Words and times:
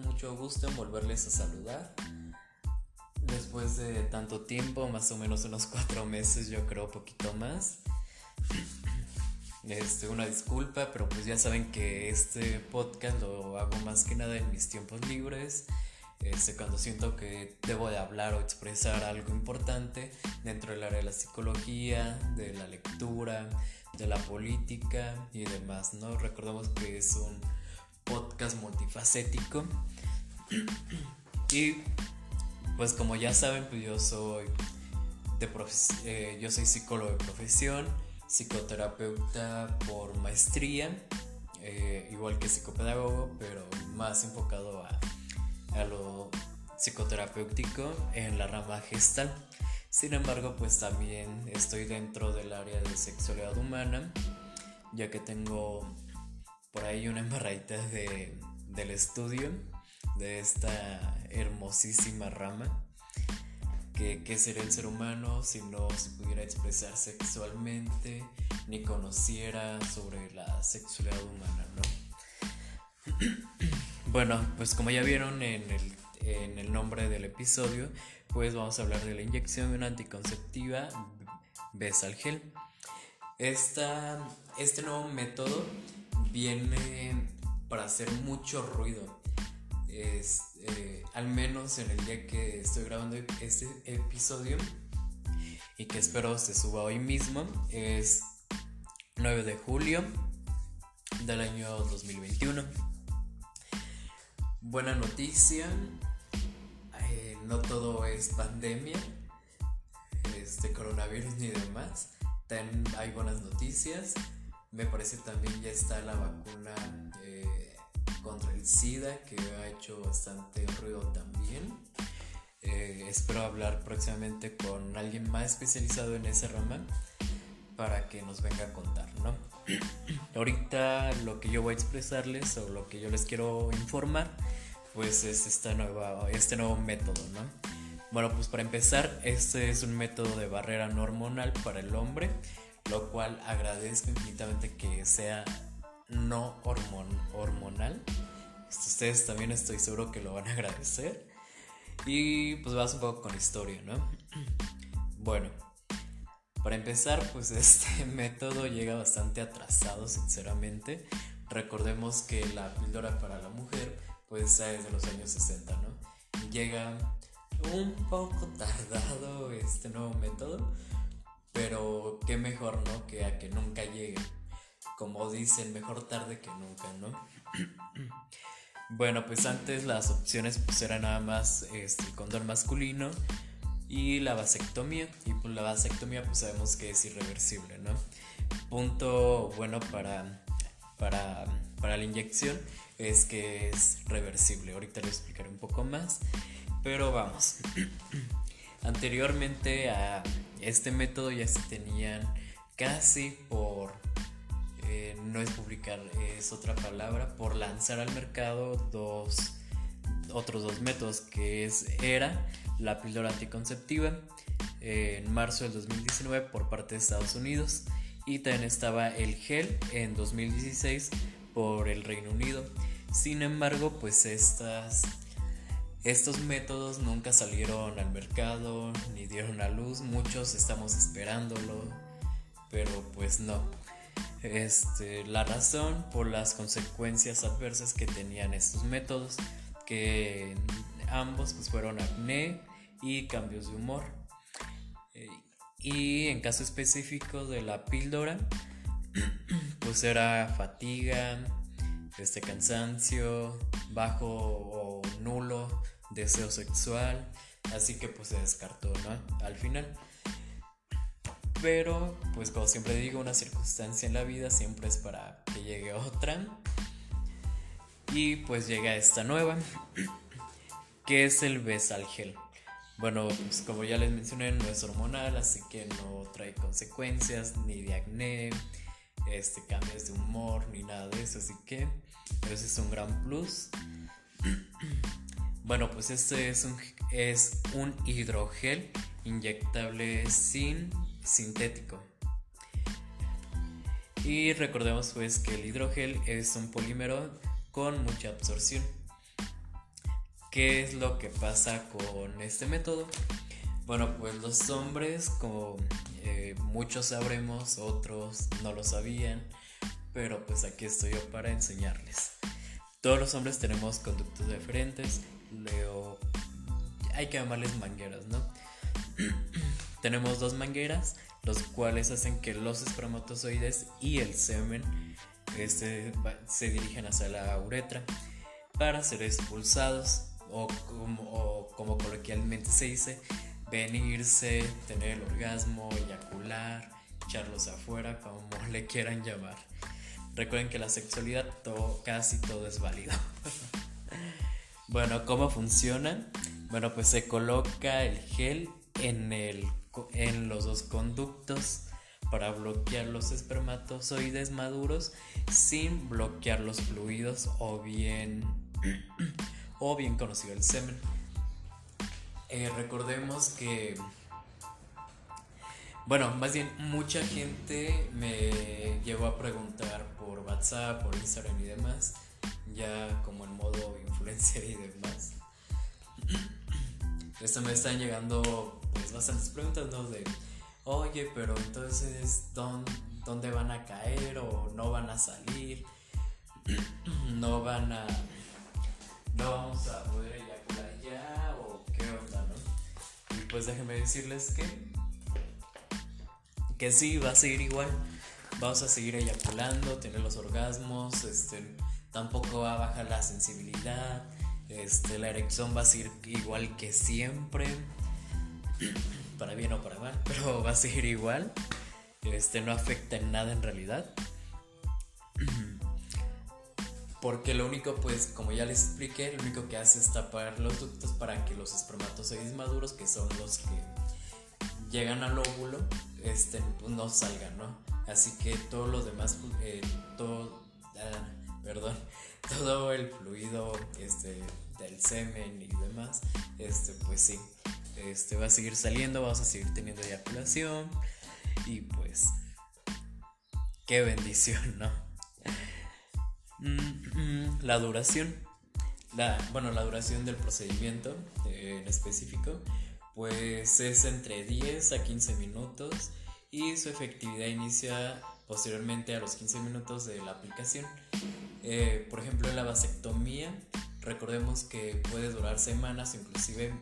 mucho 0.00 0.36
gusto 0.36 0.68
en 0.68 0.76
volverles 0.76 1.26
a 1.26 1.30
saludar. 1.30 1.94
Después 3.22 3.76
de 3.76 4.02
tanto 4.04 4.42
tiempo, 4.42 4.88
más 4.88 5.10
o 5.12 5.18
menos 5.18 5.44
unos 5.44 5.66
cuatro 5.66 6.06
meses, 6.06 6.48
yo 6.48 6.66
creo, 6.66 6.90
poquito 6.90 7.32
más. 7.34 7.80
Este, 9.68 10.08
una 10.08 10.24
disculpa, 10.24 10.92
pero 10.92 11.08
pues 11.08 11.26
ya 11.26 11.36
saben 11.36 11.70
que 11.70 12.08
este 12.08 12.58
podcast 12.58 13.20
lo 13.20 13.58
hago 13.58 13.76
más 13.80 14.04
que 14.04 14.14
nada 14.14 14.36
en 14.36 14.50
mis 14.50 14.70
tiempos 14.70 15.06
libres. 15.08 15.66
Este, 16.20 16.56
cuando 16.56 16.78
siento 16.78 17.16
que 17.16 17.58
debo 17.66 17.90
de 17.90 17.98
hablar 17.98 18.34
o 18.34 18.40
expresar 18.40 19.04
algo 19.04 19.30
importante 19.30 20.10
dentro 20.42 20.72
del 20.72 20.82
área 20.82 20.98
de 20.98 21.04
la 21.04 21.12
psicología, 21.12 22.18
de 22.34 22.54
la 22.54 22.66
lectura, 22.66 23.48
de 23.92 24.06
la 24.06 24.16
política 24.16 25.14
y 25.32 25.44
demás, 25.44 25.94
¿no? 25.94 26.16
Recordemos 26.16 26.68
que 26.70 26.98
es 26.98 27.14
un 27.16 27.38
podcast 28.08 28.56
multifacético. 28.60 29.64
y 31.52 31.76
pues 32.76 32.92
como 32.92 33.16
ya 33.16 33.34
saben, 33.34 33.66
pues 33.68 33.82
yo 33.82 33.98
soy 33.98 34.46
de 35.38 35.48
eh, 36.04 36.38
yo 36.40 36.50
soy 36.50 36.66
psicólogo 36.66 37.10
de 37.10 37.16
profesión, 37.16 37.86
psicoterapeuta 38.26 39.78
por 39.86 40.16
maestría, 40.18 40.90
eh, 41.60 42.08
igual 42.10 42.38
que 42.38 42.48
psicopedagogo, 42.48 43.30
pero 43.38 43.66
más 43.94 44.24
enfocado 44.24 44.84
a, 44.84 44.98
a 45.74 45.84
lo 45.84 46.30
psicoterapéutico 46.76 47.92
en 48.14 48.38
la 48.38 48.46
rama 48.46 48.80
gestal. 48.80 49.32
Sin 49.90 50.14
embargo, 50.14 50.54
pues 50.56 50.78
también 50.78 51.48
estoy 51.52 51.84
dentro 51.84 52.32
del 52.32 52.52
área 52.52 52.80
de 52.80 52.96
sexualidad 52.96 53.56
humana, 53.56 54.12
ya 54.92 55.10
que 55.10 55.18
tengo 55.18 55.96
por 56.78 56.86
ahí 56.86 57.08
una 57.08 57.18
embarradita 57.18 57.76
de, 57.88 58.32
del 58.68 58.92
estudio 58.92 59.50
de 60.14 60.38
esta 60.38 61.18
hermosísima 61.28 62.30
rama. 62.30 62.84
Que, 63.94 64.22
¿Qué 64.22 64.38
sería 64.38 64.62
el 64.62 64.70
ser 64.70 64.86
humano 64.86 65.42
si 65.42 65.60
no 65.60 65.90
se 65.90 66.10
pudiera 66.10 66.40
expresar 66.40 66.96
sexualmente 66.96 68.24
ni 68.68 68.84
conociera 68.84 69.80
sobre 69.86 70.30
la 70.34 70.62
sexualidad 70.62 71.20
humana, 71.20 71.66
¿no? 71.74 71.82
Bueno, 74.12 74.40
pues 74.56 74.74
como 74.74 74.90
ya 74.90 75.02
vieron 75.02 75.42
en 75.42 75.64
el, 76.22 76.72
nombre 76.72 77.08
del 77.08 77.24
episodio, 77.24 77.90
pues 78.28 78.54
vamos 78.54 78.78
a 78.78 78.82
hablar 78.82 79.04
de 79.04 79.14
la 79.14 79.22
inyección 79.22 79.82
anticonceptiva 79.82 80.88
Besalgel. 81.72 82.52
Esta, 83.38 84.26
este 84.58 84.82
nuevo 84.82 85.08
método 85.08 85.66
viene 86.38 87.28
para 87.68 87.84
hacer 87.84 88.08
mucho 88.22 88.62
ruido. 88.62 89.20
Eh, 89.88 90.22
al 91.14 91.26
menos 91.26 91.78
en 91.78 91.90
el 91.90 92.04
día 92.06 92.28
que 92.28 92.60
estoy 92.60 92.84
grabando 92.84 93.16
este 93.40 93.66
episodio 93.86 94.56
y 95.76 95.86
que 95.86 95.98
espero 95.98 96.38
se 96.38 96.54
suba 96.54 96.82
hoy 96.82 97.00
mismo, 97.00 97.44
es 97.70 98.22
9 99.16 99.42
de 99.42 99.56
julio 99.56 100.04
del 101.24 101.40
año 101.40 101.76
2021. 101.76 102.64
Buena 104.60 104.94
noticia, 104.94 105.66
eh, 107.00 107.36
no 107.46 107.58
todo 107.58 108.04
es 108.04 108.28
pandemia, 108.28 108.98
este 110.36 110.72
coronavirus 110.72 111.34
ni 111.38 111.48
demás. 111.48 112.10
También 112.46 112.84
hay 112.96 113.10
buenas 113.10 113.42
noticias. 113.42 114.14
Me 114.70 114.84
parece 114.84 115.16
también 115.18 115.62
ya 115.62 115.70
está 115.70 116.00
la 116.02 116.14
vacuna 116.14 116.74
eh, 117.24 117.74
contra 118.22 118.52
el 118.52 118.66
SIDA 118.66 119.18
que 119.24 119.36
ha 119.38 119.68
hecho 119.68 120.00
bastante 120.02 120.66
ruido 120.80 121.00
también. 121.12 121.74
Eh, 122.60 123.06
espero 123.08 123.42
hablar 123.42 123.82
próximamente 123.82 124.56
con 124.56 124.96
alguien 124.96 125.30
más 125.30 125.52
especializado 125.52 126.16
en 126.16 126.26
ese 126.26 126.48
rama 126.48 126.86
para 127.76 128.08
que 128.08 128.20
nos 128.22 128.42
venga 128.42 128.64
a 128.64 128.72
contar, 128.74 129.08
¿no? 129.20 129.34
Ahorita 130.34 131.12
lo 131.24 131.40
que 131.40 131.48
yo 131.48 131.62
voy 131.62 131.72
a 131.72 131.74
expresarles 131.74 132.58
o 132.58 132.68
lo 132.68 132.88
que 132.88 133.00
yo 133.00 133.08
les 133.08 133.24
quiero 133.24 133.70
informar 133.72 134.30
pues 134.92 135.24
es 135.24 135.46
esta 135.46 135.74
nueva, 135.74 136.30
este 136.30 136.56
nuevo 136.56 136.76
método, 136.76 137.26
¿no? 137.32 137.40
Bueno, 138.10 138.32
pues 138.32 138.48
para 138.48 138.62
empezar, 138.62 139.20
este 139.22 139.70
es 139.70 139.82
un 139.82 139.96
método 139.96 140.36
de 140.36 140.48
barrera 140.48 140.88
no 140.88 141.02
hormonal 141.02 141.52
para 141.64 141.80
el 141.80 141.94
hombre 141.94 142.30
lo 142.90 143.10
cual 143.10 143.40
agradezco 143.46 144.10
infinitamente 144.10 144.76
que 144.76 145.04
sea 145.04 145.44
no 146.08 146.56
hormonal. 147.34 148.02
Ustedes 148.68 149.26
también 149.26 149.52
estoy 149.52 149.78
seguro 149.78 150.10
que 150.10 150.20
lo 150.20 150.34
van 150.34 150.48
a 150.48 150.52
agradecer. 150.52 151.28
Y 152.06 152.56
pues 152.56 152.74
vas 152.74 152.94
un 152.94 153.00
poco 153.00 153.22
con 153.22 153.36
historia, 153.36 153.80
¿no? 153.82 154.10
Bueno, 155.20 155.50
para 156.62 156.76
empezar, 156.76 157.20
pues 157.32 157.50
este 157.50 158.06
método 158.06 158.66
llega 158.66 158.94
bastante 158.94 159.40
atrasado, 159.40 160.08
sinceramente. 160.08 161.06
Recordemos 161.50 162.22
que 162.22 162.46
la 162.54 162.74
píldora 162.76 163.18
para 163.18 163.42
la 163.42 163.48
mujer, 163.48 163.98
pues 164.28 164.60
es 164.60 164.84
de 164.84 164.90
los 164.90 165.04
años 165.04 165.30
60, 165.30 165.76
¿no? 165.82 166.50
Llega 166.50 166.96
un 167.74 167.92
poco 168.08 168.46
tardado 168.56 169.50
este 169.52 169.88
nuevo 169.88 170.14
método 170.14 170.72
pero 171.52 172.20
qué 172.26 172.36
mejor, 172.36 172.82
¿no? 172.88 173.06
Que 173.06 173.24
a 173.24 173.38
que 173.38 173.48
nunca 173.48 173.84
llegue. 173.84 174.16
Como 174.96 175.30
dicen, 175.30 175.72
mejor 175.72 176.08
tarde 176.08 176.40
que 176.40 176.50
nunca, 176.50 176.92
¿no? 176.94 177.08
bueno, 178.90 179.26
pues 179.26 179.46
antes 179.46 179.84
las 179.84 180.10
opciones 180.10 180.58
pues 180.58 180.82
eran 180.82 181.02
nada 181.02 181.20
más 181.20 181.62
este, 181.72 182.04
el 182.04 182.14
condón 182.14 182.46
masculino 182.46 183.10
y 183.88 184.20
la 184.20 184.34
vasectomía. 184.34 185.08
Y 185.24 185.34
pues 185.34 185.54
la 185.54 185.62
vasectomía 185.62 186.22
pues 186.24 186.38
sabemos 186.38 186.76
que 186.76 186.90
es 186.90 187.04
irreversible, 187.04 187.78
¿no? 187.78 187.90
Punto 188.68 189.52
bueno 189.56 189.80
para, 189.80 190.44
para, 190.96 191.44
para 191.80 191.96
la 191.96 192.04
inyección 192.04 192.58
es 192.98 193.24
que 193.24 193.70
es 193.70 194.04
reversible. 194.06 194.72
Ahorita 194.72 195.00
les 195.00 195.10
explicaré 195.10 195.48
un 195.48 195.58
poco 195.58 195.84
más. 195.84 196.20
Pero 196.82 197.12
vamos. 197.12 197.56
Anteriormente 198.82 199.90
a 199.90 200.22
este 200.60 200.90
método 200.90 201.30
ya 201.30 201.46
se 201.46 201.60
tenían 201.62 202.22
casi 202.76 203.36
por, 203.48 203.92
eh, 204.84 205.16
no 205.24 205.40
es 205.40 205.50
publicar, 205.50 206.00
es 206.36 206.52
otra 206.52 206.74
palabra, 206.74 207.36
por 207.36 207.56
lanzar 207.56 208.00
al 208.00 208.12
mercado 208.14 208.76
dos, 208.92 209.54
otros 210.32 210.62
dos 210.62 210.80
métodos, 210.80 211.20
que 211.20 211.64
es, 211.64 211.86
era 212.02 212.46
la 212.78 213.02
píldora 213.02 213.30
anticonceptiva 213.30 214.20
en 214.80 215.32
marzo 215.32 215.64
del 215.64 215.72
2019 215.72 216.46
por 216.46 216.68
parte 216.68 216.94
de 216.94 217.00
Estados 217.00 217.34
Unidos 217.34 217.84
y 218.26 218.40
también 218.40 218.64
estaba 218.64 219.08
el 219.08 219.34
gel 219.34 219.78
en 219.92 220.14
2016 220.14 221.10
por 221.54 221.88
el 221.88 222.04
Reino 222.04 222.30
Unido. 222.30 222.64
Sin 223.12 223.42
embargo, 223.42 223.98
pues 223.98 224.26
estas 224.26 225.02
estos 226.04 226.40
métodos 226.40 226.98
nunca 227.00 227.32
salieron 227.32 227.98
al 227.98 228.10
mercado 228.10 228.92
ni 229.14 229.26
dieron 229.26 229.60
a 229.60 229.68
luz, 229.68 230.00
muchos 230.00 230.54
estamos 230.54 230.96
esperándolo, 230.96 231.84
pero 232.70 232.90
pues 233.14 233.40
no. 233.40 233.62
Este, 234.42 235.24
la 235.26 235.44
razón 235.44 236.04
por 236.12 236.28
las 236.28 236.54
consecuencias 236.54 237.44
adversas 237.44 237.92
que 237.92 238.06
tenían 238.06 238.54
estos 238.54 238.84
métodos, 238.84 239.36
que 239.86 240.54
ambos 241.08 241.54
pues 241.54 241.70
fueron 241.70 242.00
acné 242.00 242.60
y 243.02 243.26
cambios 243.26 243.68
de 243.68 243.76
humor. 243.76 244.04
Y 245.80 246.28
en 246.28 246.40
caso 246.40 246.62
específico 246.62 247.44
de 247.44 247.62
la 247.62 247.84
píldora, 247.84 248.36
pues 249.78 250.02
era 250.02 250.52
fatiga, 250.56 251.38
este 252.18 252.40
cansancio, 252.40 253.58
bajo 253.90 254.26
o 254.26 254.97
nulo 255.28 255.68
deseo 256.10 256.50
sexual, 256.50 257.30
así 257.74 257.98
que 257.98 258.08
pues 258.08 258.28
se 258.28 258.40
descartó, 258.40 258.92
¿no? 259.04 259.44
Al 259.44 259.54
final. 259.56 259.86
Pero, 261.60 262.16
pues 262.34 262.50
como 262.50 262.66
siempre 262.66 262.94
digo, 262.94 263.20
una 263.20 263.34
circunstancia 263.34 264.06
en 264.06 264.14
la 264.14 264.24
vida 264.24 264.50
siempre 264.50 264.88
es 264.88 264.96
para 264.96 265.42
que 265.52 265.62
llegue 265.62 265.92
otra. 265.92 266.46
Y 268.12 268.36
pues 268.36 268.66
llega 268.66 268.96
esta 268.96 269.22
nueva, 269.22 269.56
que 271.04 271.24
es 271.24 271.42
el 271.42 271.58
Besalgel. 271.58 272.34
Bueno, 272.96 273.28
pues 273.28 273.62
como 273.66 273.84
ya 273.84 273.98
les 273.98 274.10
mencioné, 274.10 274.52
no 274.52 274.64
es 274.64 274.82
hormonal, 274.82 275.36
así 275.36 275.60
que 275.68 275.86
no 275.86 276.22
trae 276.32 276.54
consecuencias 276.54 277.56
ni 277.58 277.82
de 277.82 277.94
acné, 277.94 278.50
este, 279.30 279.62
cambios 279.66 280.06
de 280.06 280.12
humor, 280.12 280.66
ni 280.72 280.84
nada 280.84 281.08
de 281.08 281.22
eso. 281.22 281.38
Así 281.38 281.54
que 281.66 281.86
ese 282.50 282.66
es 282.66 282.78
un 282.78 282.90
gran 282.90 283.24
plus. 283.24 283.68
Bueno, 285.68 285.90
pues 285.90 286.08
este 286.08 286.48
es 286.48 286.64
un, 286.64 286.78
es 287.12 287.58
un 287.74 287.94
hidrogel 288.06 288.90
inyectable 289.24 290.28
sin 290.30 290.90
sintético. 291.22 292.02
Y 294.24 294.54
recordemos 294.54 295.12
pues 295.12 295.38
que 295.38 295.56
el 295.56 295.66
hidrogel 295.66 296.22
es 296.24 296.56
un 296.56 296.70
polímero 296.70 297.38
con 297.70 298.02
mucha 298.02 298.30
absorción. 298.30 298.82
¿qué 300.50 300.82
es 300.82 300.94
lo 300.94 301.18
que 301.18 301.28
pasa 301.28 301.84
con 301.90 302.40
este 302.40 302.64
método? 302.64 303.06
Bueno, 303.84 304.16
pues 304.16 304.36
los 304.36 304.70
hombres, 304.70 305.28
como 305.28 305.76
eh, 306.22 306.54
muchos 306.62 307.06
sabremos, 307.06 307.76
otros 307.76 308.48
no 308.62 308.72
lo 308.72 308.84
sabían, 308.84 309.46
pero 310.14 310.46
pues 310.46 310.64
aquí 310.64 310.86
estoy 310.86 311.12
yo 311.12 311.22
para 311.30 311.50
enseñarles. 311.50 312.32
Todos 313.02 313.20
los 313.20 313.34
hombres 313.34 313.58
tenemos 313.58 313.98
conductos 313.98 314.48
diferentes, 314.48 315.20
leo, 315.52 316.18
hay 317.14 317.28
que 317.28 317.38
llamarles 317.38 317.76
mangueras, 317.76 318.26
¿no? 318.26 318.44
tenemos 320.02 320.38
dos 320.38 320.54
mangueras, 320.54 321.16
los 321.42 321.62
cuales 321.62 322.10
hacen 322.10 322.40
que 322.40 322.54
los 322.54 322.82
espermatozoides 322.82 323.86
y 324.00 324.20
el 324.20 324.34
semen 324.34 324.82
este, 325.56 326.12
se 326.46 326.70
dirigen 326.70 327.06
hacia 327.06 327.28
la 327.28 327.58
uretra 327.58 328.02
para 328.78 329.02
ser 329.02 329.22
expulsados 329.22 330.26
o 330.50 330.68
como, 330.86 331.68
como 331.76 331.98
coloquialmente 331.98 332.70
se 332.70 332.86
dice, 332.86 333.20
venirse, 333.70 334.64
tener 334.86 335.18
el 335.18 335.22
orgasmo, 335.22 335.90
eyacular, 335.92 336.90
echarlos 337.26 337.68
afuera, 337.68 338.20
como 338.20 338.48
le 338.70 338.86
quieran 338.86 339.24
llamar. 339.24 339.56
Recuerden 340.34 340.68
que 340.68 340.78
la 340.78 340.88
sexualidad 340.88 341.46
casi 342.04 342.40
todo 342.40 342.66
es 342.66 342.78
válido. 342.78 343.12
bueno, 344.88 345.24
¿cómo 345.26 345.50
funciona? 345.50 346.26
Bueno, 346.70 346.94
pues 346.94 347.08
se 347.08 347.28
coloca 347.28 348.04
el 348.04 348.18
gel 348.18 348.70
en, 349.00 349.32
el, 349.32 349.66
en 350.12 350.48
los 350.48 350.64
dos 350.64 350.82
conductos 350.82 351.82
para 352.30 352.52
bloquear 352.52 353.06
los 353.06 353.30
espermatozoides 353.30 354.50
maduros 354.50 355.12
sin 355.50 356.08
bloquear 356.08 356.60
los 356.60 356.80
fluidos 356.80 357.50
o 357.58 357.80
bien 357.80 358.44
o 359.78 359.96
bien 359.96 360.16
conocido 360.16 360.54
el 360.54 360.62
semen. 360.62 360.98
Eh, 362.48 362.70
recordemos 362.76 363.50
que, 363.50 363.94
bueno, 366.06 366.34
más 366.36 366.54
bien 366.54 366.70
mucha 366.78 367.22
gente 367.24 368.10
me 368.14 369.00
llegó 369.04 369.26
a 369.26 369.38
preguntar 369.38 370.06
por 370.18 370.38
WhatsApp, 370.40 371.02
por 371.04 371.14
Instagram 371.14 371.60
y 371.60 371.64
demás, 371.64 372.14
ya 372.74 373.22
como 373.24 373.44
en 373.44 373.52
modo 373.56 373.98
influencer 374.06 374.64
y 374.64 374.74
demás. 374.74 375.32
Esto 377.40 377.60
me 377.60 377.72
están 377.72 377.98
llegando 377.98 378.80
pues 378.92 379.12
bastantes 379.12 379.50
preguntas, 379.50 379.86
¿no? 379.90 380.04
De, 380.04 380.24
oye, 380.84 381.30
pero 381.34 381.56
entonces, 381.56 382.44
¿dónde, 382.54 382.92
¿dónde 383.24 383.50
van 383.50 383.70
a 383.70 383.84
caer 383.84 384.38
o 384.38 384.72
no 384.74 384.90
van 384.90 385.08
a 385.10 385.18
salir? 385.18 385.84
¿No 387.34 387.62
van 387.62 387.92
a 387.92 388.06
no 389.34 389.50
vamos 389.52 389.86
a 389.86 390.02
poder 390.04 390.32
eyacular 390.32 391.00
ya 391.00 391.56
o 391.60 391.84
qué 391.92 392.02
onda, 392.10 392.44
¿no? 392.48 393.36
Y 393.36 393.46
pues 393.46 393.66
déjenme 393.66 393.94
decirles 393.94 394.52
que 394.54 394.88
que 396.78 396.92
sí, 396.92 397.18
va 397.18 397.30
a 397.30 397.34
seguir 397.34 397.60
igual. 397.60 397.88
Vamos 398.60 398.82
a 398.82 398.88
seguir 398.88 399.16
eyaculando, 399.16 399.98
tener 399.98 400.20
los 400.20 400.36
orgasmos, 400.36 401.24
este, 401.24 401.76
tampoco 402.12 402.60
va 402.60 402.74
a 402.74 402.78
bajar 402.78 403.08
la 403.08 403.22
sensibilidad, 403.22 404.24
este, 404.68 405.18
la 405.18 405.28
erección 405.28 405.76
va 405.76 405.82
a 405.82 405.84
seguir 405.84 406.10
igual 406.24 406.76
que 406.76 406.92
siempre, 406.92 407.66
para 409.38 409.54
bien 409.54 409.72
o 409.72 409.82
para 409.82 409.98
mal, 409.98 410.20
pero 410.24 410.62
va 410.62 410.70
a 410.70 410.76
seguir 410.76 411.04
igual, 411.04 411.52
este, 412.22 412.60
no 412.60 412.72
afecta 412.72 413.16
en 413.16 413.32
nada 413.32 413.52
en 413.52 413.62
realidad. 413.62 414.06
Porque 417.20 417.52
lo 417.52 417.66
único, 417.66 417.96
pues, 417.96 418.26
como 418.28 418.52
ya 418.52 418.64
les 418.64 418.84
expliqué, 418.84 419.32
lo 419.36 419.42
único 419.42 419.68
que 419.68 419.76
hace 419.76 419.98
es 419.98 420.12
tapar 420.12 420.60
los 420.60 420.78
ductos 420.78 421.10
para 421.12 421.44
que 421.44 421.54
los 421.56 421.74
espermatozoides 421.74 422.54
maduros, 422.54 422.92
que 422.92 423.08
son 423.08 423.28
los 423.40 423.58
que 423.58 423.82
llegan 424.90 425.24
al 425.24 425.36
óvulo, 425.36 425.78
este, 426.22 426.62
pues, 426.78 426.92
no 426.92 427.08
salgan, 427.08 427.58
¿no? 427.58 427.76
Así 428.06 428.38
que 428.38 428.56
todo 428.70 428.86
lo 428.86 429.02
demás, 429.02 429.38
eh, 429.62 429.80
todo, 430.16 430.62
ah, 430.96 431.37
perdón, 431.68 431.94
todo 432.48 432.92
el 432.94 433.10
fluido 433.10 433.78
este, 433.98 434.42
del 434.78 434.98
semen 434.98 435.60
y 435.60 435.68
demás, 435.82 436.22
este, 436.58 436.94
pues 437.04 437.20
sí, 437.20 437.38
este, 437.96 438.36
va 438.36 438.46
a 438.46 438.50
seguir 438.50 438.74
saliendo, 438.74 439.20
vamos 439.20 439.40
a 439.40 439.44
seguir 439.44 439.74
teniendo 439.74 440.00
eyaculación 440.00 440.90
y 441.66 441.82
pues, 441.82 442.28
qué 443.86 444.00
bendición, 444.00 444.78
¿no? 444.78 444.90
Mm, 446.60 447.60
la 447.60 447.78
duración. 447.78 448.34
La, 449.14 449.36
bueno, 449.52 449.70
la 449.70 449.82
duración 449.82 450.24
del 450.24 450.36
procedimiento 450.36 451.14
en 451.44 451.86
específico, 451.86 452.62
pues 453.14 453.80
es 453.80 454.04
entre 454.06 454.44
10 454.44 454.92
a 454.92 455.04
15 455.04 455.36
minutos 455.36 456.12
y 456.50 456.76
su 456.78 456.88
efectividad 456.88 457.46
inicia 457.46 458.22
posteriormente 458.46 459.14
a 459.14 459.20
los 459.20 459.36
15 459.36 459.60
minutos 459.60 460.06
de 460.06 460.20
la 460.22 460.32
aplicación. 460.32 460.86
Eh, 461.70 462.06
por 462.08 462.20
ejemplo, 462.20 462.50
la 462.54 462.62
vasectomía, 462.62 463.54
recordemos 464.00 464.64
que 464.64 465.02
puede 465.10 465.30
durar 465.30 465.58
semanas, 465.58 466.14
inclusive 466.14 466.72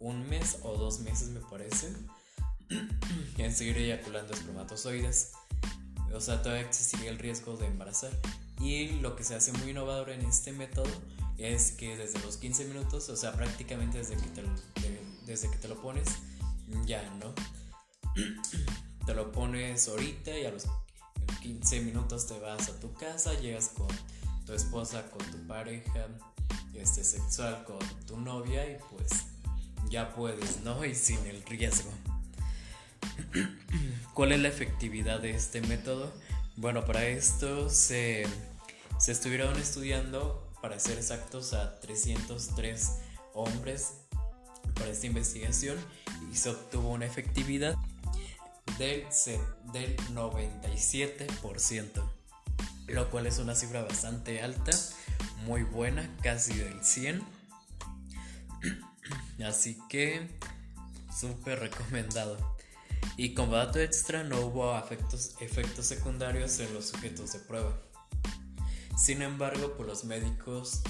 un 0.00 0.28
mes 0.28 0.58
o 0.64 0.76
dos 0.76 1.00
meses 1.00 1.30
me 1.30 1.40
parece, 1.40 1.90
en 3.38 3.56
seguir 3.56 3.78
eyaculando 3.78 4.34
espermatozoides. 4.34 5.32
O 6.12 6.20
sea, 6.20 6.42
todavía 6.42 6.66
existiría 6.66 7.08
el 7.08 7.18
riesgo 7.18 7.56
de 7.56 7.68
embarazar. 7.68 8.10
Y 8.60 8.90
lo 9.00 9.16
que 9.16 9.24
se 9.24 9.34
hace 9.34 9.50
muy 9.52 9.70
innovador 9.70 10.10
en 10.10 10.20
este 10.20 10.52
método 10.52 10.90
es 11.38 11.72
que 11.72 11.96
desde 11.96 12.18
los 12.18 12.36
15 12.36 12.66
minutos, 12.66 13.08
o 13.08 13.16
sea, 13.16 13.32
prácticamente 13.32 13.96
desde 13.96 14.18
que 14.18 14.28
te 14.28 14.42
lo, 14.42 14.50
desde 15.24 15.50
que 15.50 15.56
te 15.56 15.68
lo 15.68 15.80
pones, 15.80 16.06
ya, 16.84 17.02
¿no? 17.18 17.34
Te 19.06 19.12
lo 19.12 19.32
pones 19.32 19.86
ahorita 19.88 20.38
y 20.38 20.46
a 20.46 20.50
los 20.50 20.64
15 21.42 21.80
minutos 21.80 22.26
te 22.26 22.38
vas 22.38 22.70
a 22.70 22.80
tu 22.80 22.90
casa, 22.94 23.38
llegas 23.38 23.68
con 23.68 23.86
tu 24.46 24.52
esposa, 24.52 25.10
con 25.10 25.24
tu 25.30 25.46
pareja 25.46 26.08
este, 26.74 27.04
sexual, 27.04 27.64
con 27.64 27.78
tu 28.06 28.18
novia 28.18 28.68
y 28.68 28.76
pues 28.90 29.10
ya 29.88 30.14
puedes, 30.14 30.60
¿no? 30.62 30.84
Y 30.84 30.94
sin 30.94 31.24
el 31.26 31.42
riesgo. 31.44 31.90
¿Cuál 34.14 34.32
es 34.32 34.40
la 34.40 34.48
efectividad 34.48 35.20
de 35.20 35.30
este 35.30 35.60
método? 35.62 36.12
Bueno, 36.56 36.84
para 36.84 37.06
esto 37.06 37.68
se, 37.68 38.26
estuvieron 39.06 39.58
estudiando, 39.58 40.52
para 40.62 40.78
ser 40.78 40.98
exactos, 40.98 41.52
a 41.52 41.80
303 41.80 42.90
hombres 43.34 43.94
para 44.74 44.90
esta 44.90 45.06
investigación 45.06 45.76
y 46.32 46.36
se 46.36 46.50
obtuvo 46.50 46.90
una 46.90 47.06
efectividad 47.06 47.76
del, 48.78 49.04
del 49.72 49.96
97%, 50.14 52.02
lo 52.86 53.10
cual 53.10 53.26
es 53.26 53.38
una 53.38 53.54
cifra 53.54 53.82
bastante 53.82 54.42
alta, 54.42 54.72
muy 55.44 55.62
buena, 55.62 56.08
casi 56.22 56.54
del 56.54 56.84
100. 56.84 57.22
Así 59.44 59.78
que 59.88 60.28
súper 61.14 61.60
recomendado. 61.60 62.36
Y 63.16 63.34
como 63.34 63.54
dato 63.54 63.78
extra, 63.78 64.24
no 64.24 64.40
hubo 64.40 64.76
efectos, 64.78 65.36
efectos 65.40 65.86
secundarios 65.86 66.58
en 66.58 66.72
los 66.74 66.88
sujetos 66.88 67.32
de 67.32 67.38
prueba. 67.40 67.78
Sin 68.96 69.22
embargo, 69.22 69.76
por 69.76 69.86
los 69.86 70.04
médicos 70.04 70.82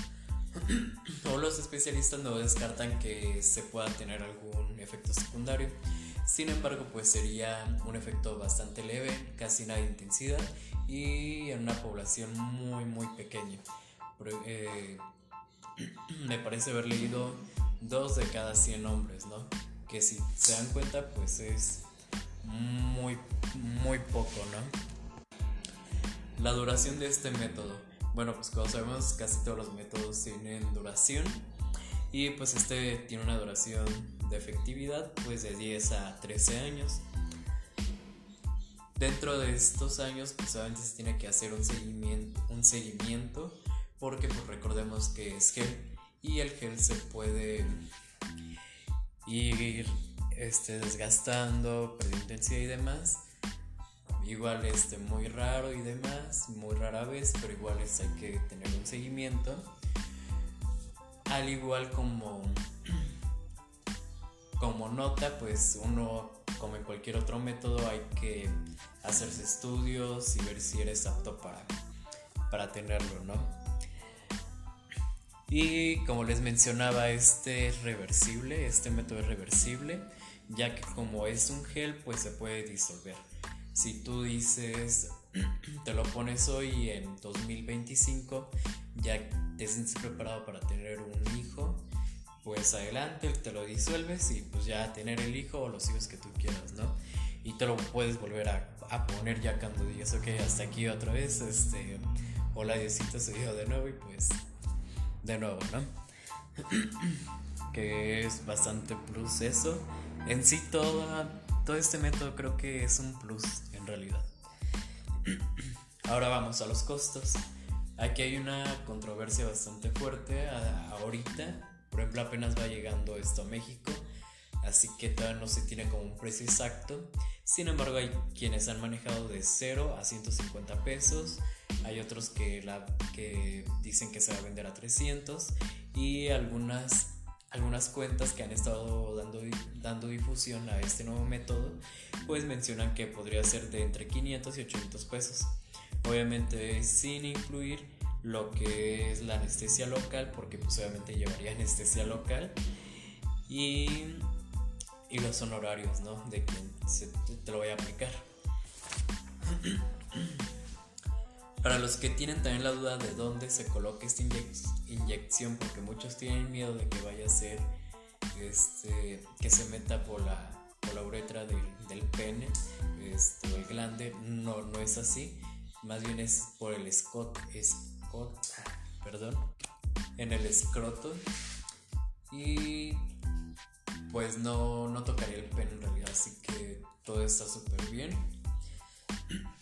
o 1.33 1.37
los 1.39 1.59
especialistas 1.59 2.21
no 2.21 2.39
descartan 2.39 2.99
que 2.99 3.43
se 3.43 3.63
pueda 3.63 3.87
tener 3.87 4.23
algún 4.23 4.79
efecto 4.79 5.13
secundario. 5.13 5.69
Sin 6.35 6.49
embargo, 6.49 6.85
pues 6.93 7.09
sería 7.09 7.65
un 7.87 7.95
efecto 7.95 8.37
bastante 8.37 8.83
leve, 8.83 9.09
casi 9.39 9.67
nada 9.67 9.79
de 9.79 9.87
intensidad 9.87 10.41
y 10.89 11.53
en 11.53 11.61
una 11.61 11.81
población 11.81 12.37
muy 12.37 12.85
muy 12.85 13.07
pequeña. 13.17 13.57
Eh, 14.45 14.99
me 16.27 16.41
parece 16.41 16.73
haber 16.73 16.87
leído 16.87 17.37
dos 17.83 18.17
de 18.17 18.25
cada 18.25 18.57
100 18.57 18.85
hombres, 18.85 19.27
¿no? 19.27 19.47
Que 19.89 20.03
si 20.03 20.19
se 20.35 20.55
dan 20.55 20.67
cuenta, 20.73 21.09
pues 21.11 21.39
es 21.39 21.83
muy, 22.43 23.17
muy 23.55 24.01
poco, 24.01 24.45
¿no? 24.51 24.59
La 26.43 26.51
duración 26.51 26.99
de 26.99 27.07
este 27.07 27.31
método. 27.31 27.81
Bueno, 28.13 28.35
pues 28.35 28.51
como 28.51 28.69
sabemos, 28.69 29.13
casi 29.13 29.39
todos 29.45 29.57
los 29.57 29.73
métodos 29.75 30.25
tienen 30.25 30.75
duración. 30.75 31.25
Y 32.15 32.31
pues 32.31 32.55
este 32.55 32.99
tiene 33.09 33.25
una 33.25 33.37
duración 33.37 33.85
de 34.31 34.37
efectividad 34.37 35.11
pues 35.25 35.43
de 35.43 35.57
10 35.57 35.91
a 35.91 36.21
13 36.21 36.61
años. 36.61 37.01
Dentro 38.95 39.37
de 39.37 39.53
estos 39.53 39.99
años 39.99 40.33
pues 40.37 40.51
solamente 40.51 40.81
se 40.81 40.95
tiene 40.95 41.19
que 41.19 41.27
hacer 41.27 41.53
un 41.53 41.65
seguimiento, 41.65 42.41
un 42.51 42.63
seguimiento 42.63 43.53
porque 43.99 44.29
pues 44.29 44.47
recordemos 44.47 45.09
que 45.09 45.37
es 45.37 45.51
gel 45.51 45.77
y 46.23 46.39
el 46.39 46.51
gel 46.51 46.79
se 46.79 46.95
puede 46.95 47.67
ir 49.27 49.85
este, 50.37 50.79
desgastando, 50.79 51.97
perdiendo 51.99 52.23
intensidad 52.23 52.61
y 52.61 52.67
demás. 52.67 53.19
Igual 54.25 54.65
este, 54.67 54.99
muy 54.99 55.27
raro 55.27 55.73
y 55.73 55.81
demás, 55.81 56.49
muy 56.51 56.77
rara 56.77 57.07
vez, 57.07 57.33
pero 57.41 57.53
igual 57.53 57.81
es, 57.81 57.99
hay 57.99 58.09
que 58.21 58.39
tener 58.49 58.69
un 58.69 58.87
seguimiento. 58.87 59.61
Al 61.35 61.49
igual 61.49 61.91
como 61.91 62.43
como 64.61 64.89
nota, 64.89 65.37
pues 65.39 65.79
uno 65.83 66.31
como 66.59 66.77
en 66.77 66.85
cualquier 66.85 67.17
otro 67.17 67.39
método 67.39 67.87
hay 67.91 68.01
que 68.19 68.49
hacerse 69.03 69.43
estudios 69.43 70.37
y 70.37 70.43
ver 70.45 70.61
si 70.61 70.81
eres 70.81 71.07
apto 71.07 71.37
para, 71.39 71.63
para 72.51 72.73
tenerlo, 72.73 73.25
¿no? 73.25 73.35
Y 75.51 76.03
como 76.07 76.25
les 76.25 76.41
mencionaba, 76.41 77.11
este 77.11 77.67
es 77.67 77.83
reversible, 77.83 78.67
este 78.67 78.91
método 78.91 79.19
es 79.19 79.27
reversible, 79.27 80.01
ya 80.49 80.75
que 80.75 80.83
como 80.95 81.27
es 81.27 81.51
un 81.51 81.65
gel, 81.65 81.97
pues 81.97 82.21
se 82.21 82.31
puede 82.31 82.63
disolver. 82.63 83.17
Si 83.75 84.03
tú 84.03 84.23
dices, 84.23 85.11
te 85.85 85.93
lo 85.93 86.05
pones 86.05 86.49
hoy 86.49 86.91
en 86.91 87.17
2025 87.21 88.51
ya 88.97 89.19
te 89.57 89.67
sientes 89.67 89.95
preparado 89.95 90.45
para 90.45 90.61
tener 90.61 91.01
un 91.01 91.24
pues 92.45 92.75
adelante, 92.75 93.31
te 93.31 93.53
lo 93.53 93.65
disuelves 93.65 94.31
y 94.31 94.43
pues 94.43 94.67
ya 94.67 94.93
tener 94.93 95.19
el 95.21 95.35
hijo 95.35 95.63
o 95.63 95.69
los 95.71 95.89
hijos 95.89 96.07
que 96.07 96.19
tú 96.19 96.29
quieras, 96.35 96.75
¿no? 96.75 96.95
Y 97.43 97.55
te 97.55 97.67
lo 97.67 97.77
puedes 97.77 98.21
volver 98.21 98.49
a, 98.49 99.07
poner 99.07 99.41
ya 99.41 99.59
cuando 99.59 99.85
digas, 99.87 100.13
ok, 100.13 100.29
hasta 100.45 100.63
aquí 100.63 100.87
otra 100.87 101.13
vez, 101.13 101.41
este, 101.41 101.99
hola 102.55 102.77
Diosito, 102.77 103.19
soy 103.19 103.35
yo 103.43 103.55
de 103.55 103.67
nuevo 103.67 103.89
y 103.89 103.93
pues 103.93 104.29
de 105.23 105.39
nuevo, 105.39 105.59
¿no? 105.73 105.83
que 107.73 108.27
es 108.27 108.45
bastante 108.45 108.95
plus 108.95 109.41
eso. 109.41 109.83
En 110.29 110.45
sí 110.45 110.63
todo, 110.71 111.27
todo 111.65 111.77
este 111.77 111.99
método 111.99 112.37
creo 112.37 112.57
que 112.59 112.85
es 112.85 112.99
un 112.99 113.19
plus 113.21 113.43
en 113.73 113.87
realidad. 113.87 114.23
Ahora 116.09 116.29
vamos 116.29 116.61
a 116.61 116.67
los 116.67 116.83
costos. 116.83 117.35
Aquí 117.97 118.23
hay 118.23 118.37
una 118.37 118.65
controversia 118.85 119.47
bastante 119.47 119.91
fuerte 119.91 120.49
ahorita 120.91 121.74
por 121.95 122.01
ejemplo, 122.01 122.23
apenas 122.23 122.57
va 122.59 122.67
llegando 122.67 123.17
esto 123.17 123.43
a 123.43 123.45
México, 123.45 123.93
así 124.65 124.89
que 124.99 125.11
todavía 125.11 125.39
no 125.39 125.47
se 125.47 125.63
tiene 125.63 125.89
como 125.89 126.03
un 126.03 126.17
precio 126.17 126.45
exacto. 126.45 127.09
Sin 127.45 127.69
embargo, 127.69 127.99
hay 127.99 128.11
quienes 128.37 128.67
han 128.67 128.81
manejado 128.81 129.29
de 129.29 129.45
0 129.45 129.97
a 129.97 130.03
150 130.03 130.83
pesos, 130.83 131.39
hay 131.85 132.01
otros 132.01 132.31
que, 132.31 132.65
la, 132.65 132.85
que 133.15 133.65
dicen 133.81 134.11
que 134.11 134.21
se 134.21 134.33
va 134.33 134.39
a 134.39 134.41
vender 134.41 134.67
a 134.67 134.75
300 134.75 135.51
y 135.95 136.31
algunas, 136.31 137.11
algunas 137.51 137.89
cuentas 137.91 138.33
que 138.33 138.43
han 138.43 138.51
estado 138.51 139.15
dando, 139.15 139.41
dando 139.77 140.09
difusión 140.09 140.69
a 140.71 140.81
este 140.81 141.05
nuevo 141.05 141.25
método, 141.25 141.75
pues 142.27 142.45
mencionan 142.45 142.93
que 142.95 143.07
podría 143.07 143.45
ser 143.45 143.71
de 143.71 143.85
entre 143.85 144.09
500 144.09 144.59
y 144.59 144.61
800 144.63 145.05
pesos. 145.05 145.47
Obviamente 146.09 146.83
sin 146.83 147.25
incluir 147.25 147.94
lo 148.25 148.51
que 148.51 149.13
es 149.13 149.23
la 149.23 149.37
anestesia 149.37 149.87
local, 149.87 150.33
porque 150.35 150.59
pues 150.59 150.79
obviamente 150.79 151.15
llevaría 151.15 151.53
anestesia 151.53 152.05
local, 152.05 152.53
y, 153.49 154.17
y 155.11 155.19
los 155.19 155.41
honorarios, 155.43 156.01
¿no? 156.01 156.25
De 156.31 156.45
quien 156.45 156.73
se, 156.89 157.13
te 157.45 157.53
lo 157.53 157.59
voy 157.59 157.69
a 157.69 157.75
aplicar. 157.75 158.11
Para 161.63 161.79
los 161.79 161.97
que 161.97 162.11
tienen 162.11 162.43
también 162.43 162.65
la 162.65 162.73
duda 162.73 162.99
de 162.99 163.15
dónde 163.15 163.49
se 163.49 163.67
coloque 163.67 164.07
esta 164.07 164.25
inyección, 164.89 165.57
porque 165.57 165.81
muchos 165.81 166.17
tienen 166.17 166.51
miedo 166.51 166.75
de 166.75 166.89
que 166.89 167.01
vaya 167.03 167.27
a 167.27 167.29
ser 167.29 167.61
este, 168.41 169.23
que 169.41 169.51
se 169.51 169.67
meta 169.67 170.03
por 170.05 170.21
la, 170.23 170.51
por 170.81 170.95
la 170.95 171.03
uretra 171.03 171.47
del, 171.47 171.63
del 171.89 172.03
pene 172.03 172.49
este, 173.13 173.55
el 173.55 173.65
glande, 173.65 174.15
no, 174.25 174.63
no 174.63 174.81
es 174.81 174.99
así, 174.99 175.41
más 175.83 176.03
bien 176.03 176.21
es 176.21 176.49
por 176.59 176.75
el 176.75 176.91
Scott, 176.93 177.39
es 177.55 177.94
perdón, 179.03 179.35
en 180.17 180.33
el 180.33 180.47
escroto. 180.47 181.15
Y 182.33 182.93
pues 184.13 184.39
no, 184.39 184.89
no 184.89 185.05
tocaría 185.05 185.37
el 185.39 185.45
pene 185.45 185.73
en 185.73 185.83
realidad, 185.83 186.11
así 186.11 186.37
que 186.43 186.83
todo 187.05 187.23
está 187.25 187.47
súper 187.47 187.85
bien. 187.91 188.11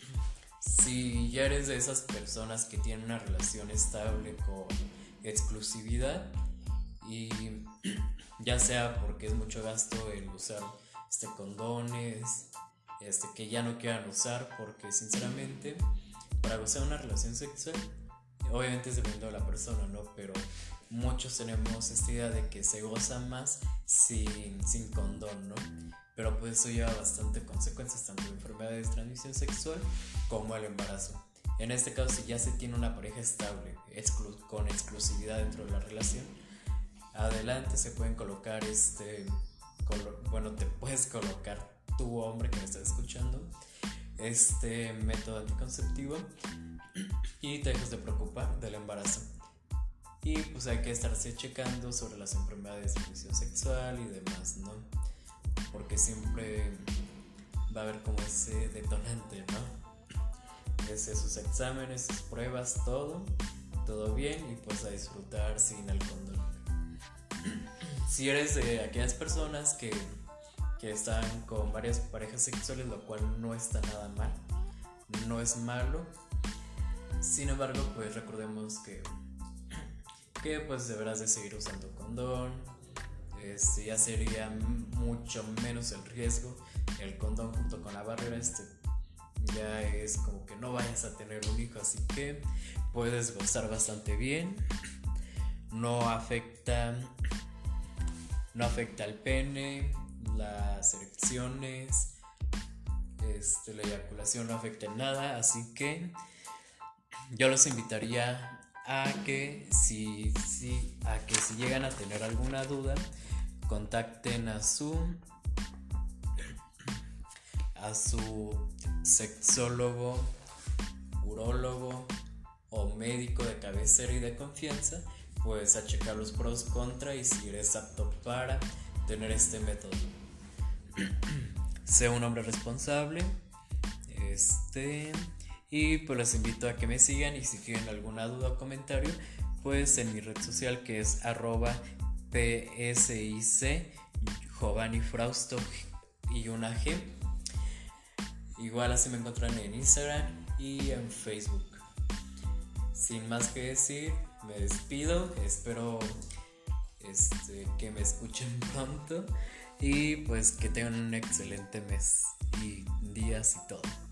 Si 0.59 1.29
ya 1.29 1.43
eres 1.43 1.67
de 1.67 1.75
esas 1.75 2.01
personas 2.01 2.65
que 2.65 2.77
tienen 2.77 3.05
una 3.05 3.19
relación 3.19 3.69
estable 3.69 4.35
con 4.37 4.65
exclusividad 5.23 6.25
y 7.07 7.29
ya 8.39 8.59
sea 8.59 8.99
porque 9.01 9.27
es 9.27 9.33
mucho 9.33 9.61
gasto 9.63 10.11
el 10.11 10.27
usar 10.29 10.61
este 11.09 11.27
condones, 11.37 12.47
este 13.01 13.27
que 13.35 13.49
ya 13.49 13.61
no 13.61 13.77
quieran 13.77 14.07
usar 14.09 14.49
porque 14.57 14.91
sinceramente 14.91 15.77
para 16.41 16.57
gozar 16.57 16.83
una 16.83 16.97
relación 16.97 17.35
sexual 17.35 17.75
obviamente 18.51 18.89
es 18.89 18.95
dependiendo 18.95 19.27
de 19.27 19.33
la 19.33 19.45
persona, 19.45 19.85
¿no? 19.87 20.01
Pero 20.15 20.33
muchos 20.89 21.37
tenemos 21.37 21.89
esta 21.89 22.11
idea 22.11 22.29
de 22.29 22.47
que 22.49 22.63
se 22.63 22.81
goza 22.81 23.19
más 23.19 23.61
sin, 23.85 24.65
sin 24.67 24.89
condón, 24.91 25.49
¿no? 25.49 25.55
Pero 26.15 26.39
pues 26.39 26.59
eso 26.59 26.69
lleva 26.69 26.93
bastante 26.93 27.43
consecuencias, 27.43 28.05
tanto 28.05 28.23
de 28.23 28.29
enfermedades 28.29 28.87
de 28.87 28.93
transmisión 28.93 29.33
sexual 29.33 29.79
como 30.29 30.55
el 30.55 30.65
embarazo. 30.65 31.23
En 31.59 31.71
este 31.71 31.93
caso, 31.93 32.09
si 32.09 32.23
ya 32.23 32.37
se 32.37 32.51
tiene 32.51 32.75
una 32.75 32.95
pareja 32.95 33.19
estable, 33.19 33.75
con 34.49 34.67
exclusividad 34.67 35.37
dentro 35.37 35.65
de 35.65 35.71
la 35.71 35.79
relación, 35.79 36.25
adelante 37.13 37.77
se 37.77 37.91
pueden 37.91 38.15
colocar 38.15 38.63
este, 38.63 39.25
bueno, 40.31 40.51
te 40.51 40.65
puedes 40.79 41.07
colocar 41.07 41.73
tu 41.97 42.19
hombre 42.19 42.49
que 42.49 42.57
me 42.57 42.65
está 42.65 42.79
escuchando, 42.79 43.41
este 44.17 44.93
método 44.93 45.39
anticonceptivo 45.39 46.17
y 47.41 47.59
te 47.59 47.69
dejas 47.69 47.91
de 47.91 47.97
preocupar 47.97 48.59
del 48.59 48.75
embarazo. 48.75 49.21
Y 50.23 50.37
pues 50.37 50.67
hay 50.67 50.81
que 50.81 50.91
estarse 50.91 51.35
checando 51.35 51.91
sobre 51.91 52.17
las 52.17 52.33
enfermedades 52.35 52.93
de 52.93 53.01
transmisión 53.01 53.35
sexual 53.35 53.99
y 53.99 54.05
demás, 54.05 54.57
¿no? 54.57 54.71
Porque 55.71 55.97
siempre 55.97 56.71
va 57.75 57.81
a 57.81 57.83
haber 57.83 58.01
como 58.03 58.19
ese 58.19 58.69
detonante, 58.69 59.43
¿no? 59.51 60.93
Ese, 60.93 61.15
sus 61.15 61.37
exámenes, 61.37 62.05
sus 62.05 62.21
pruebas, 62.21 62.75
todo, 62.85 63.25
todo 63.85 64.13
bien 64.13 64.49
y 64.51 64.55
pues 64.55 64.85
a 64.85 64.89
disfrutar 64.89 65.59
sin 65.59 65.89
el 65.89 65.99
condón. 65.99 66.41
Si 68.09 68.29
eres 68.29 68.55
de 68.55 68.81
aquellas 68.81 69.13
personas 69.13 69.73
que, 69.73 69.91
que 70.79 70.91
están 70.91 71.41
con 71.41 71.73
varias 71.73 71.99
parejas 71.99 72.43
sexuales, 72.43 72.85
lo 72.85 73.05
cual 73.05 73.41
no 73.41 73.53
está 73.53 73.81
nada 73.81 74.07
mal, 74.09 74.31
no 75.27 75.41
es 75.41 75.57
malo, 75.57 76.05
sin 77.23 77.49
embargo, 77.49 77.81
pues 77.95 78.13
recordemos 78.15 78.79
que, 78.79 79.01
que 80.43 80.59
pues 80.59 80.87
deberás 80.87 81.19
de 81.21 81.27
seguir 81.27 81.55
usando 81.55 81.89
condón. 81.95 82.51
Este, 83.41 83.85
ya 83.85 83.97
sería 83.97 84.49
mucho 84.97 85.43
menos 85.63 85.91
el 85.93 86.03
riesgo. 86.05 86.55
El 86.99 87.17
condón 87.17 87.53
junto 87.53 87.81
con 87.81 87.93
la 87.93 88.03
barrera 88.03 88.35
este, 88.35 88.63
ya 89.55 89.81
es 89.81 90.17
como 90.17 90.45
que 90.45 90.55
no 90.57 90.73
vayas 90.73 91.05
a 91.05 91.15
tener 91.17 91.41
un 91.49 91.59
hijo, 91.59 91.79
así 91.79 91.99
que 92.13 92.41
puedes 92.91 93.35
gozar 93.35 93.69
bastante 93.69 94.15
bien. 94.15 94.55
No 95.71 96.09
afecta, 96.09 96.95
no 98.53 98.65
afecta 98.65 99.05
al 99.05 99.15
pene, 99.15 99.91
las 100.35 100.93
erecciones, 100.93 102.15
este, 103.33 103.73
la 103.73 103.83
eyaculación 103.83 104.47
no 104.47 104.55
afecta 104.55 104.85
en 104.85 104.97
nada, 104.97 105.37
así 105.37 105.73
que 105.73 106.11
yo 107.35 107.49
los 107.49 107.67
invitaría 107.67 108.59
a 108.85 109.11
que 109.25 109.67
si, 109.71 110.31
si, 110.45 110.97
a 111.05 111.17
que 111.19 111.35
si 111.35 111.55
llegan 111.55 111.85
a 111.85 111.89
tener 111.89 112.23
alguna 112.23 112.63
duda, 112.65 112.95
contacten 113.67 114.49
a 114.49 114.61
su 114.61 114.97
a 117.75 117.93
su 117.93 118.55
sexólogo, 119.03 120.17
urólogo 121.25 122.07
o 122.69 122.95
médico 122.95 123.43
de 123.43 123.59
cabecera 123.59 124.13
y 124.13 124.19
de 124.19 124.35
confianza, 124.35 125.01
pues 125.43 125.75
a 125.75 125.85
checar 125.85 126.15
los 126.15 126.31
pros 126.31 126.63
contra 126.63 127.13
y 127.13 127.25
si 127.25 127.49
eres 127.49 127.75
apto 127.75 128.09
para 128.23 128.59
tener 129.05 129.31
este 129.31 129.59
método. 129.59 129.91
sea 131.83 132.11
un 132.11 132.23
hombre 132.23 132.43
responsable. 132.43 133.23
Este 134.29 135.11
y 135.75 135.97
pues 135.97 136.19
los 136.19 136.35
invito 136.35 136.69
a 136.69 136.75
que 136.75 136.85
me 136.85 136.99
sigan 136.99 137.35
y 137.35 137.43
si 137.43 137.57
tienen 137.57 137.89
alguna 137.89 138.27
duda 138.27 138.49
o 138.49 138.57
comentario, 138.59 139.09
pues 139.63 139.97
en 139.97 140.13
mi 140.13 140.19
red 140.19 140.37
social 140.39 140.83
que 140.83 140.99
es 140.99 141.25
arroba 141.25 141.75
psic 142.31 143.91
Giovanni 144.59 145.01
y 146.31 146.47
una 146.49 146.79
G. 146.79 146.95
Igual 148.59 148.91
así 148.91 149.09
me 149.09 149.17
encuentran 149.17 149.57
en 149.57 149.73
Instagram 149.73 150.45
y 150.59 150.91
en 150.91 151.09
Facebook. 151.09 151.65
Sin 152.93 153.27
más 153.27 153.47
que 153.47 153.69
decir, 153.69 154.13
me 154.47 154.53
despido. 154.53 155.33
Espero 155.43 155.97
este, 157.09 157.67
que 157.79 157.89
me 157.89 158.01
escuchen 158.01 158.59
pronto 158.73 159.25
y 159.79 160.17
pues 160.17 160.51
que 160.51 160.69
tengan 160.69 160.93
un 160.93 161.15
excelente 161.15 161.81
mes 161.81 162.25
y 162.61 162.85
días 163.11 163.55
y 163.55 163.67
todo. 163.67 164.02